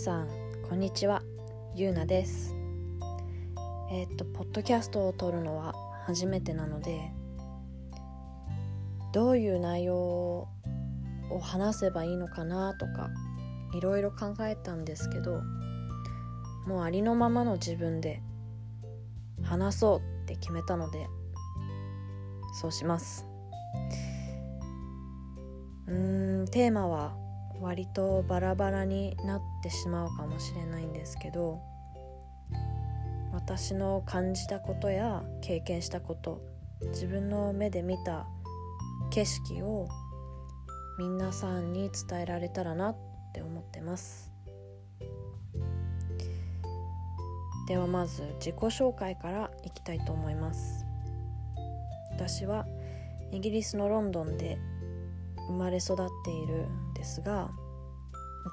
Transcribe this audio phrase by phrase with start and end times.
[0.00, 0.28] さん
[0.66, 1.20] こんにちは。
[1.74, 2.56] ゆうなです。
[3.92, 5.74] え、っとポッドキャストを撮るのは
[6.06, 7.12] 初めてなので
[9.12, 10.48] どういう内容を
[11.42, 13.10] 話せばいいのかなとか
[13.74, 15.42] いろいろ考えたんですけど
[16.66, 18.22] もうありのままの自分で
[19.42, 21.08] 話そうって決めたので
[22.58, 23.26] そうします。
[25.88, 27.14] うーんテーマは
[27.60, 31.60] 割とバラバラになってしまうかもしれないんですけど
[33.32, 36.42] 私の感じたことや経験したこと
[36.88, 38.26] 自分の目で見た
[39.10, 39.88] 景色を
[40.98, 42.96] 皆さんに伝えられたらなっ
[43.32, 44.30] て思ってます。
[47.68, 50.84] ではまず自己紹介からいきたいと思います。
[52.12, 52.66] 私は
[53.30, 54.58] イギリスのロンドンで
[55.46, 56.66] 生まれ育っている
[57.00, 57.50] ですが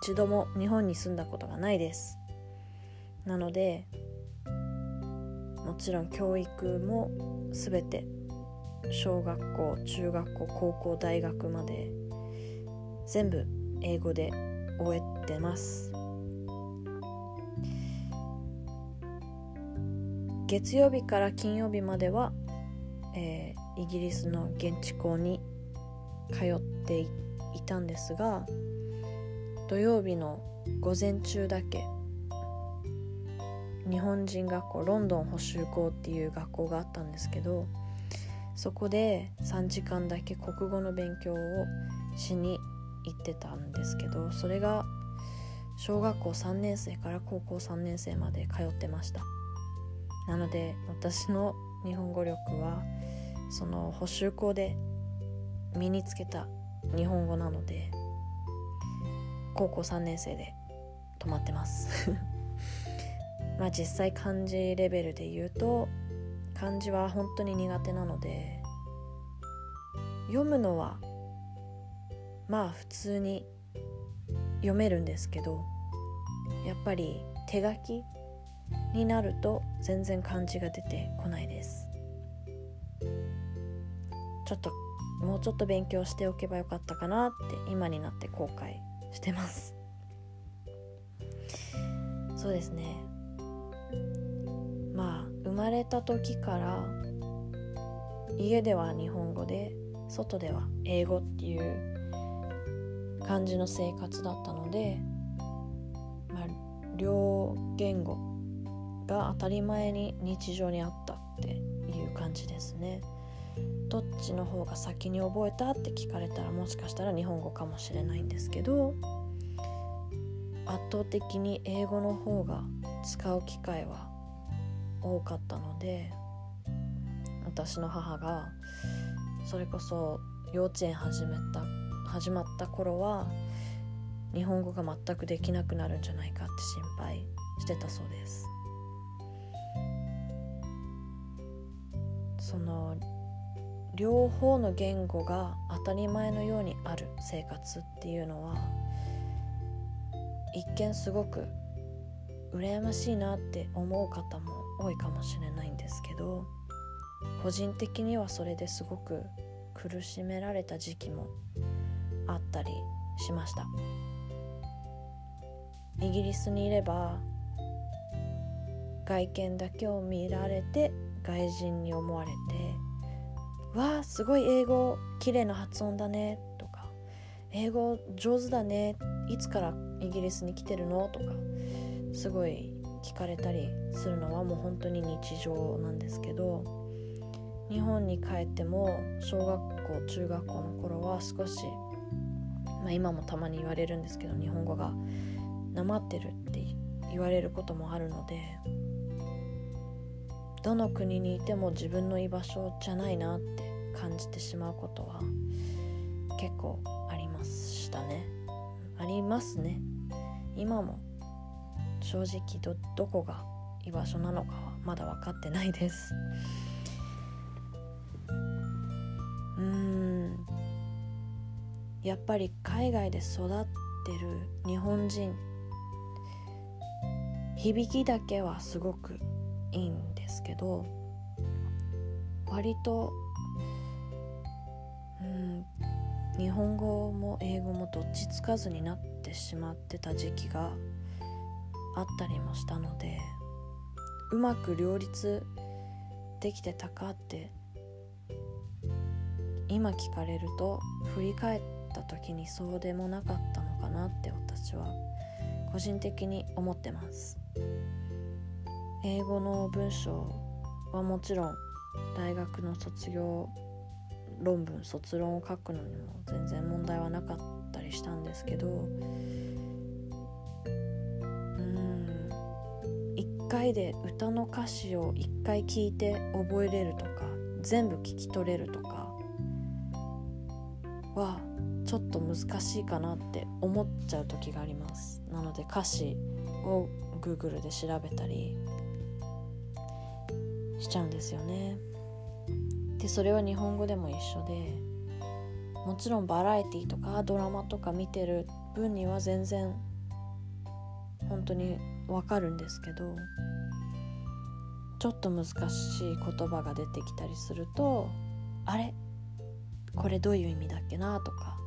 [0.01, 2.17] 一度も日本に住んだことがないです。
[3.25, 3.85] なので
[5.65, 7.11] もちろん教育も
[7.51, 8.05] 全て
[8.89, 11.91] 小学校中学校高校大学まで
[13.05, 13.45] 全部
[13.81, 14.31] 英語で
[14.79, 15.91] 終えてます。
[20.47, 22.31] 月曜日から金曜日までは、
[23.13, 25.41] えー、イギリスの現地校に
[26.31, 27.26] 通っていて
[27.57, 28.45] いたんですが
[29.67, 30.41] 土曜日の
[30.79, 31.83] 午前中だけ
[33.89, 37.67] 日本人学校ロンドン補習校っていう学校があったんですけど
[38.55, 41.37] そこで3時間だけ国語の勉強を
[42.17, 42.59] しに
[43.05, 44.85] 行ってたんですけどそれが
[45.77, 49.21] 小学校3年生から高校3年生まで通ってました。
[50.27, 52.83] なので私の日本語力は
[53.49, 54.75] その補習校で
[55.75, 56.47] 身につけた
[56.95, 57.91] 日本語なので
[59.53, 60.53] 高校3年生で
[61.19, 62.11] 止まってます。
[63.59, 65.87] まあ実際漢字レベルで言うと
[66.53, 68.61] 漢字は本当に苦手なので
[70.27, 70.99] 読むのは
[72.47, 73.45] まあ普通に
[74.57, 75.63] 読めるんですけど
[76.65, 78.03] やっぱり手書き
[78.93, 81.87] になると全然漢字が出てこないです。
[84.45, 84.71] ちょっと
[85.19, 88.75] もうちょっと勉強しておけばよかったかなって今になって後悔
[89.13, 89.73] してます
[92.35, 92.95] そうですね
[94.93, 96.83] まあ生まれた時から
[98.37, 99.71] 家では日本語で
[100.09, 101.97] 外では英語っていう
[103.25, 104.99] 感じの生活だったので、
[106.29, 106.47] まあ、
[106.95, 108.17] 両言語
[109.05, 113.01] が当たり前に日常にあったっていう感じですね。
[113.89, 118.95] どっちの方が先に覚えたって聞かれたらもしかしたら日本語かもしれないんですけど
[120.65, 122.63] 圧倒的に英語の方が
[123.03, 124.09] 使う機会は
[125.01, 126.11] 多かったので
[127.45, 128.49] 私の母が
[129.45, 130.19] それこそ
[130.53, 131.63] 幼稚園始めた
[132.09, 133.27] 始まった頃は
[134.33, 136.53] 日本語が全くできなくなるんじゃないかって
[136.97, 137.25] 心配
[137.59, 138.45] してたそうです。
[142.39, 142.95] その
[143.97, 148.55] 両方の言語が当たり前のようにある生活っていうのは
[150.53, 151.47] 一見すごく
[152.53, 156.45] 羨ましいなって思う方も多いかもしれないんですけど
[157.41, 159.23] 個人的にはそれですごく
[159.73, 161.27] 苦しめられた時期も
[162.27, 162.71] あったり
[163.25, 163.65] しました。
[165.99, 167.17] イギリスにいれば
[169.07, 170.91] 外見だけを見られて
[171.23, 172.35] 外人に思われて
[173.75, 176.91] わあすごい英語綺麗な発音だねとか
[177.51, 178.97] 英語上手だね
[179.29, 181.25] いつからイギリスに来てるのとか
[182.13, 182.73] すごい
[183.03, 186.63] 聞かれたりするのはもう本当に日常なんですけど
[187.69, 191.65] 日本に帰っても小学校中学校の頃は少し、
[192.83, 194.93] まあ、今もたまに言われるんですけど日本語が
[195.73, 196.65] なまってるって
[197.11, 198.41] 言われることもあるので
[200.67, 203.63] どの国にいても自分の居場所じゃないなって
[203.97, 205.21] 感じてしまうことは
[206.37, 208.25] 結構ありましたね。
[208.99, 209.79] ありますね。
[210.57, 210.99] 今も
[212.01, 213.45] 正直どどこが
[213.85, 216.13] 居場所なのかはまだ分かってないです。
[219.57, 220.37] うーん。
[222.03, 223.65] やっぱり海外で育っ
[224.05, 225.33] てる日本人
[227.55, 229.17] 響きだけはすごく
[229.71, 230.85] いいんですけど
[232.47, 233.11] 割と
[235.21, 235.65] うん
[236.37, 240.71] 日本語も英語もどっちつかずになってしまってた時期が
[241.95, 243.19] あったりもしたので
[244.31, 245.43] うまく両立
[246.39, 247.51] できてたかって
[249.67, 250.79] 今聞かれると
[251.15, 251.61] 振り返っ
[251.93, 254.87] た時にそうでもなかったのかなって私は
[255.71, 257.37] 個人的に思ってます。
[259.07, 260.29] 英語の文章
[260.91, 261.55] はもちろん
[262.17, 263.47] 大学の卒業
[264.41, 267.37] 論文卒論を書くのにも全然問題はなかっ
[267.71, 268.69] たりしたんですけどう
[270.65, 272.29] ん
[273.15, 277.21] 1回で歌の歌詞を1回聞いて覚えれるとか
[277.61, 279.07] 全部聞き取れるとか
[281.15, 281.39] は
[281.85, 285.23] ちょっと難しいかなって思っちゃう時があります。
[285.31, 286.17] なので歌詞
[286.65, 286.89] を
[287.21, 288.57] Google で調べたり
[290.79, 291.77] しちゃうんですよね。
[292.97, 294.73] でそれは日本語でも一緒で
[295.85, 299.75] もちろんバラエティとかドラマとか見てる分には全然
[301.29, 301.77] 本当に
[302.07, 303.15] わかるんですけど
[304.99, 308.09] ちょっと難しい言葉が出てきたりすると
[308.65, 308.93] あれ？
[309.95, 311.57] これどういう意味だっけなとか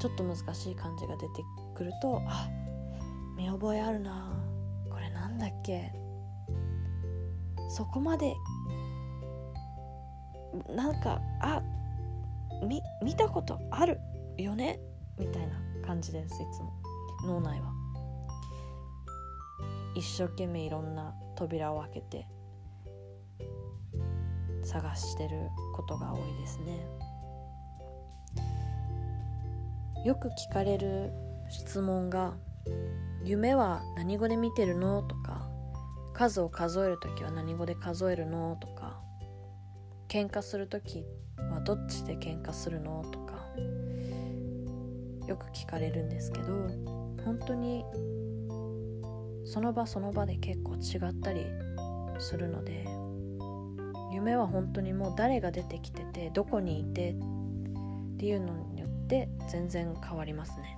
[0.00, 1.42] ちょっと難しい漢字が出て
[1.74, 2.48] くるとあ
[3.36, 4.32] 見覚えあるな。
[4.90, 5.92] これなんだっけ。
[7.68, 8.34] そこまで
[10.68, 11.62] なんかあ
[12.66, 13.98] み見たことある
[14.36, 14.80] よね？
[15.18, 15.54] みたいな
[15.86, 16.72] 感じですいつも
[17.24, 17.72] 脳内は
[19.94, 22.26] 一生懸命いろんな扉を開けて
[24.62, 26.86] 探してることが多いですね
[30.04, 31.12] よく聞かれる
[31.50, 32.34] 質問が
[33.24, 35.48] 「夢は何語で見てるの?」とか
[36.14, 38.79] 「数を数える時は何語で数えるの?」とか
[40.10, 41.04] 喧嘩する時
[41.36, 43.04] はどっちで喧嘩するの？
[43.12, 43.46] とか
[45.28, 46.46] よく聞かれるんですけど
[47.24, 47.84] 本当に
[49.44, 51.46] その場その場で結構違ったり
[52.18, 52.88] するので
[54.12, 57.14] 夢は本当にもう誰が出てきててどこにいてっ
[58.18, 60.76] ていうのによって全然変わりますね。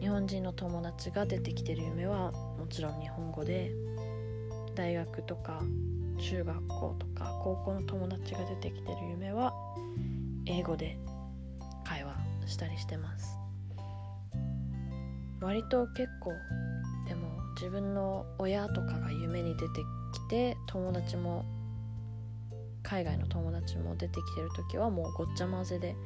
[0.00, 3.72] 日本人の友達が出てきてる夢はもちろん日本語で
[4.74, 5.62] 大学とか
[6.22, 9.52] 中学校とか高校の友達が出てきてる夢は
[10.46, 10.96] 英語で
[11.84, 12.14] 会話
[12.46, 13.36] したりしてます。
[15.40, 16.30] 割と結構
[17.08, 19.80] でも自分の親とかが夢に出て
[20.12, 21.44] きて友達も
[22.84, 25.96] 海外の友達も出てきてる時はもうごっちゃ混ぜで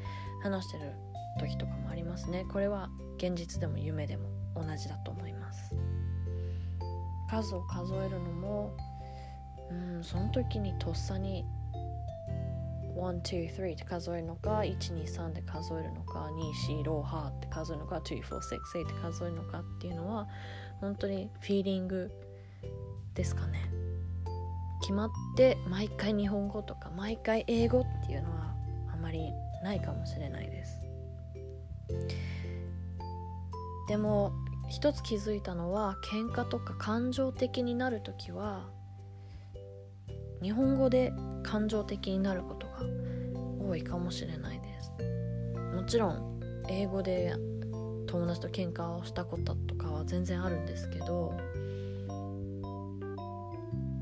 [0.43, 0.93] 話してる
[1.39, 2.47] 時とかもありますね。
[2.51, 2.89] これは
[3.19, 5.75] 現実でも夢でも同じだと思います。
[7.29, 8.75] 数を数えるのも
[9.71, 10.05] うん。
[10.05, 11.45] その時にとっさに
[12.97, 16.31] 123って数えるのか123で数えるのか
[16.69, 20.27] 2 4ロハって数えるのか2 4 6 8って数えるのかっていうのは
[20.81, 22.11] 本当にフィーリング
[23.15, 23.71] ですかね。
[24.81, 28.55] 決まって毎回日本語とか毎回英語っていうのは
[28.93, 30.83] あまりないかもしれないです。
[33.89, 34.33] でも
[34.69, 38.69] 一つ気づいたのは喧嘩とか感情的になる時は
[40.47, 41.13] 日本語で
[41.43, 42.75] 感情的になることが
[43.69, 44.93] 多いかもしれないです。
[45.75, 47.35] もちろん英語で
[48.07, 51.35] 友達と喧嘩をしたこととかは全然あるんですけど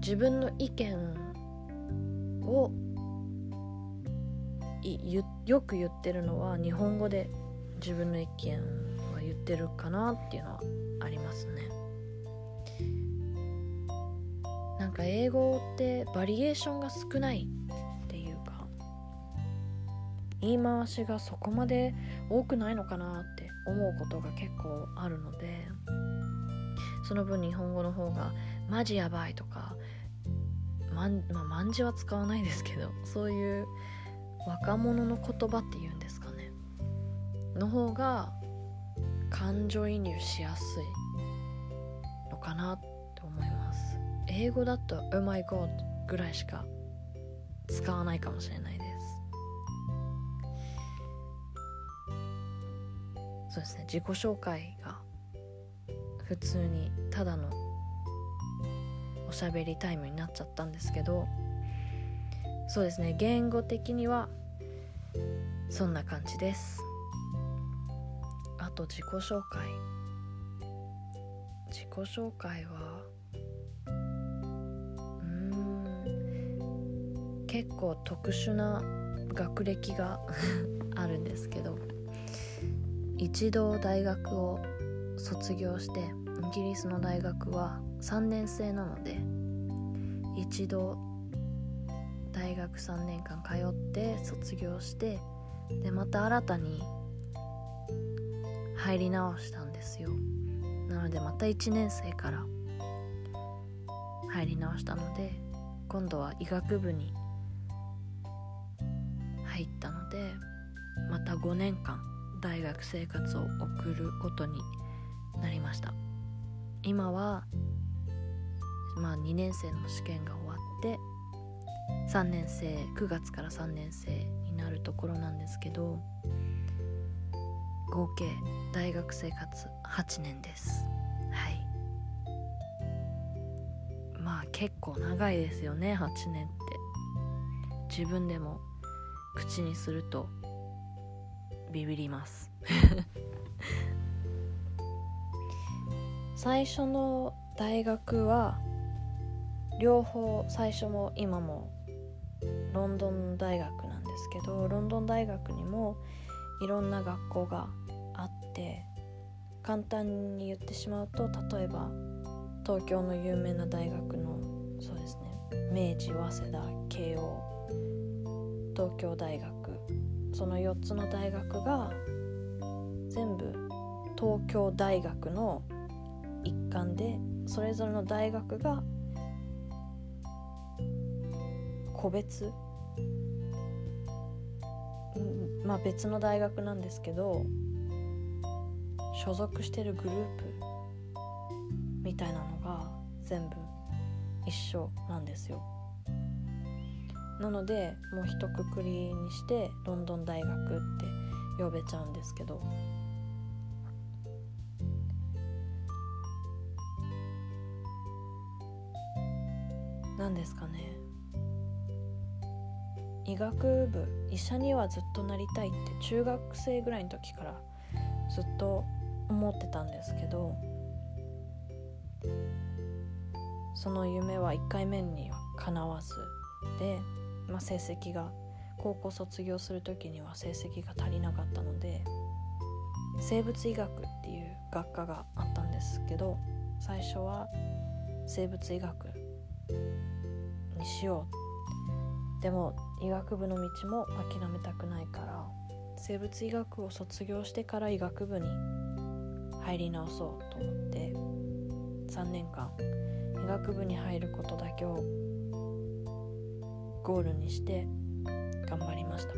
[0.03, 0.99] 自分の意見
[2.43, 2.71] を
[5.47, 7.31] よく言ってるのは日本語で
[7.81, 8.59] 自分の意見
[9.15, 10.61] は言ってるかなっていうのは
[11.01, 11.84] ありますね。
[14.95, 17.49] か英語ってバリエーションが少ない
[18.05, 18.67] っていうか
[20.41, 21.95] 言い回しがそこまで
[22.31, 25.69] 多くないのかなって思うことが結構あるので
[27.07, 28.33] その分日本語の方が
[28.71, 29.77] マジやばいとか
[30.95, 33.67] まん、まあ、万字は使わないですけど そういう
[34.47, 36.53] 若者の言葉っていうんですかね。
[37.57, 38.33] の方が
[39.31, 42.94] 感情移入しやすいのかなって
[44.37, 45.69] 英語だと「Oh my god」
[46.09, 46.67] ぐらいしか
[47.69, 48.95] 使わないかもしれないです。
[53.55, 53.85] そうですね。
[53.85, 54.99] 自己紹介が
[56.25, 57.49] 普通にただの
[59.29, 61.29] おしゃべりタイムになっちゃったんですけど
[62.69, 63.15] そうですね。
[63.17, 64.29] 言語的には
[65.71, 66.81] そんな感じです。
[68.59, 69.69] あと自己紹介。
[71.71, 72.94] 自己紹介は
[77.55, 78.83] 結構特殊な
[79.33, 80.19] 学歴が
[80.97, 81.79] あるんですけど
[83.17, 84.59] 一度大学を
[85.17, 89.21] 卒業してイギリスの大学は3年生なので
[90.37, 90.99] 一度
[92.33, 95.21] 大学3年間通って卒業して
[95.85, 96.83] でまた新たに
[98.75, 100.11] 入り直したんですよ。
[100.89, 102.45] なのでまた1年生から
[104.29, 105.33] 入り直したので
[105.89, 107.15] 今度は医学部に
[109.55, 110.35] 入ったので
[111.09, 112.01] また5年間
[112.41, 114.61] 大学生活を送ることに
[115.41, 115.95] なりました。
[116.83, 117.45] 今は
[118.97, 120.99] まあ2年生の試験が終わって
[122.13, 124.11] 3年生9月から3年生
[124.45, 125.99] になるところなんですけど
[127.93, 128.27] 合計
[128.73, 130.85] 大学生活8年です。
[131.33, 131.67] はい。
[134.21, 136.55] まあ結構長いですよね8年って。
[137.97, 138.61] 自分でも
[139.35, 140.29] 口にすると
[141.73, 142.51] ビビります。
[146.37, 148.59] 最初の大学は
[149.81, 151.71] 両方最初も今も
[152.73, 155.97] ロンドン大学なんですけどロンドン大学にも
[156.61, 157.69] いろんな学校が
[158.15, 158.85] あって
[159.63, 161.91] 簡単に言ってしまうと例えば
[162.65, 164.39] 東京の有名な大学の
[164.81, 165.35] そうですね
[165.73, 167.54] 明治早稲田慶応
[168.75, 169.53] 東京大学
[170.33, 171.93] その4つの大学が
[173.09, 173.53] 全部
[174.19, 175.63] 東京大学の
[176.43, 178.83] 一環でそれぞれの大学が
[181.93, 182.53] 個別
[185.17, 187.45] うんまあ別の大学なんですけど
[189.25, 190.45] 所属してるグループ
[192.03, 192.91] みたいなのが
[193.23, 193.57] 全部
[194.47, 195.63] 一緒なんですよ。
[197.41, 200.81] なのでもう一括りにしてロンドン大学っ
[201.59, 202.61] て呼べちゃうんですけど。
[210.17, 210.97] 何ですかね。
[213.27, 217.61] 医学部医者にはずっとなりたいって中学生ぐらいの時から
[218.31, 218.85] ずっと
[219.29, 220.55] 思ってたんですけど
[223.75, 226.15] その夢は1回目にはかなわず
[226.79, 226.99] で、
[227.49, 228.31] まあ、成績が
[228.79, 232.05] 高校卒業する時には成績が足りなかったので
[233.21, 236.39] 生物医学っていう学科があったんですけど
[236.81, 237.49] 最初は
[238.27, 239.09] 生物医学
[240.79, 241.27] にしよ
[242.41, 242.43] う。
[242.43, 245.47] でも医学部の道も諦めたくないから
[245.97, 248.47] 生物医学を卒業してから医学部に
[249.63, 251.15] 入り直そうと思って
[252.13, 252.71] 3年間
[253.43, 255.03] 医学部に入ることだけを
[257.05, 257.87] ゴールにして
[258.67, 259.35] 頑張りました。
[259.35, 259.37] う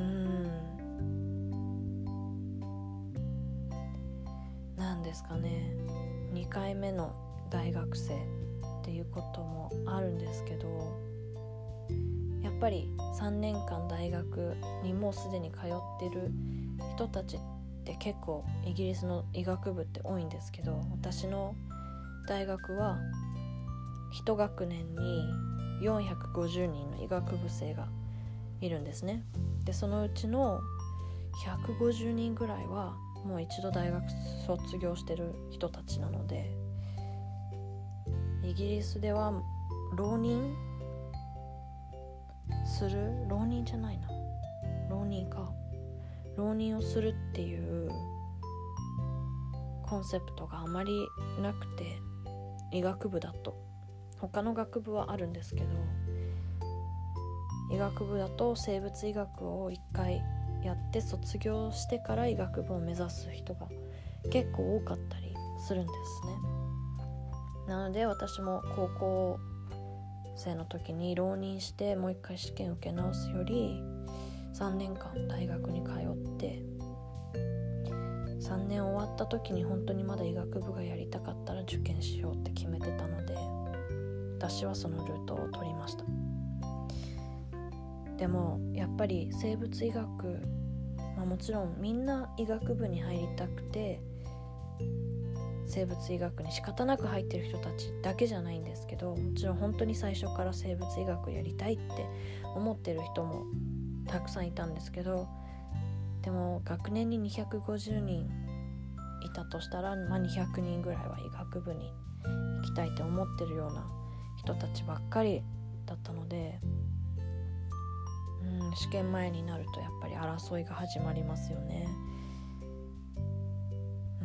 [0.00, 0.50] ん。
[4.76, 5.76] 何ですかね。
[6.32, 7.14] 2回目の
[7.50, 8.18] 大学生っ
[8.82, 10.98] ていうこともあるんですけど
[12.42, 15.60] やっぱり3年間大学にもうすでに通っ
[16.00, 16.32] てる
[16.96, 17.40] 人たちっ
[17.84, 21.54] て結構イギリスの医学部って多いんですけど私の
[22.26, 22.96] 大学は
[24.12, 25.32] 1学年に
[25.82, 27.88] 450人の医学部生が
[28.60, 29.24] いるんですね。
[29.64, 30.60] でそのうちの
[31.44, 34.02] 150人ぐらいはもう一度大学
[34.46, 36.54] 卒業してる人たちなので
[38.42, 39.32] イギリスでは
[39.96, 40.54] 浪人
[42.66, 44.08] する浪人じゃないな。
[44.90, 45.50] 浪人か。
[46.36, 47.90] 浪人をするっていう
[49.82, 51.06] コンセプトがあまり
[51.40, 51.98] なくて
[52.72, 53.71] 医学部だと。
[54.28, 55.66] 他の学部はあるんですけど
[57.72, 60.22] 医学部だと生物医学を1回
[60.62, 63.68] やって卒業してから医学部を目指す人が
[64.30, 65.34] 結構多かったり
[65.66, 66.32] するんですね。
[67.66, 69.40] なので私も高校
[70.36, 73.82] 生の時に浪人してもう一回試験受け直すより
[74.54, 76.62] 3年間大学に通って
[78.40, 83.61] 3年終わった時に本当にまだ医学部がやりたかったら受験しようって決めてたので
[84.42, 86.04] 私はそのルートを取りました。
[88.16, 90.24] でもやっぱり生物医学、
[91.16, 94.00] まあ、もちろんみんな医学部に入りたくて
[95.66, 102.06] 生物医学に仕方なく入ってる人たちだけじゃないんですけどもちろん本当に最初から生物医学やりたいって
[102.54, 103.44] 思ってる人も
[104.06, 105.26] たくさんいたんですけど
[106.22, 108.28] でも学年に250人
[109.24, 111.92] いたとしたら、まあ、200人ぐらいは医学部に
[112.60, 114.01] 行きたいって思ってるような
[114.44, 115.42] 人たちばっかり
[115.86, 116.58] だったので、
[118.42, 121.86] うん、試験前になるとやっぱり争いが始まりますよね。
[124.22, 124.24] う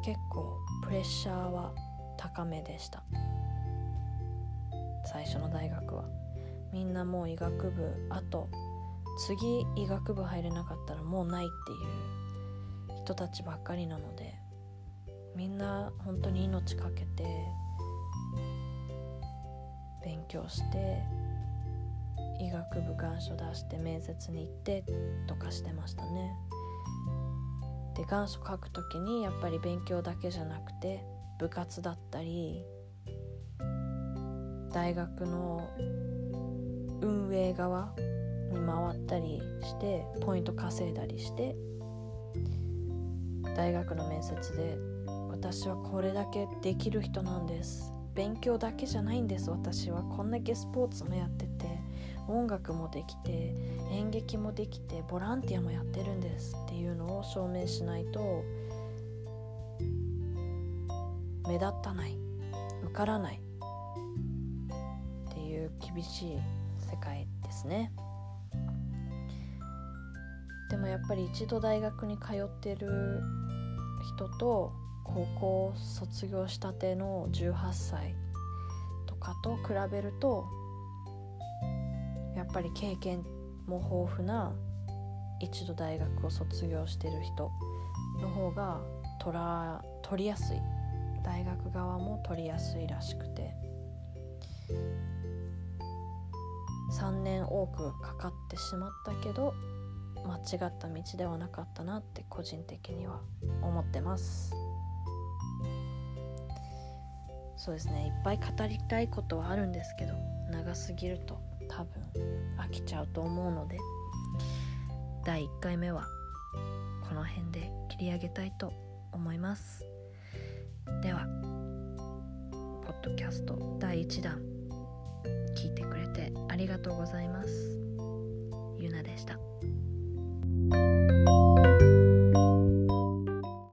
[0.00, 1.72] ん、結構プレッシャーは
[2.16, 3.04] 高めでした。
[5.04, 6.04] 最初の大学は。
[6.72, 8.50] みんなもう医学部あと
[9.18, 14.34] 次医学部入れなかったらもうないっていう人たちばっかりなので
[15.34, 17.24] みんな本当に命かけて
[20.08, 21.02] 勉強して
[22.40, 24.82] 医学部願書出して面接に行って
[25.26, 26.32] とかしてましたね。
[27.94, 31.04] で願書書く時にやっぱり勉強だけじゃなくて
[31.38, 32.64] 部活だったり
[34.72, 35.68] 大学の
[37.02, 37.92] 運営側
[38.50, 41.54] に回ったりしてポイント稼いだりして
[43.54, 44.78] 大学の面接で
[45.28, 47.97] 私はこれだけできる人なんです。
[48.18, 50.02] 勉強だけじゃないんです私は。
[50.02, 51.78] こんだけスポーツもやってて
[52.26, 53.54] 音楽もできて
[53.92, 58.42] 演劇もできてボランティアもやってるんですっていうのを証明しないと
[61.46, 62.18] 目立たない
[62.86, 63.40] 受からない
[65.30, 66.38] っていう厳しい
[66.90, 67.92] 世界ですね。
[70.70, 73.22] でもやっぱり一度大学に通ってる
[74.16, 74.72] 人と
[75.14, 78.14] 高校卒業したての18歳
[79.06, 80.46] とかと比べると
[82.36, 83.24] やっぱり経験
[83.66, 84.52] も豊富な
[85.40, 87.50] 一度大学を卒業してる人
[88.20, 88.80] の方が
[89.20, 90.58] 取ら取りやすい。
[91.24, 93.54] 大学側も取りやすいらしくて。
[96.98, 99.54] 3年多くかかってしまったけど
[100.26, 103.20] 間違った道ではなかったなって個人的には
[103.62, 104.52] 思ってます。
[107.58, 108.06] そうですね。
[108.06, 110.14] いっぱい語りたいことはあるんですけど
[110.50, 111.38] 長すぎると
[111.68, 112.02] 多分
[112.56, 113.76] 飽きちゃうと思うので
[115.24, 116.06] 第1回目は
[117.06, 118.72] この辺で切り上げたいと
[119.12, 119.84] 思います。
[121.02, 121.26] では
[122.86, 124.40] ポッドキャスト第1弾
[125.56, 127.50] 聞いてくれてありがとうございます。
[128.78, 129.47] ゆなでした。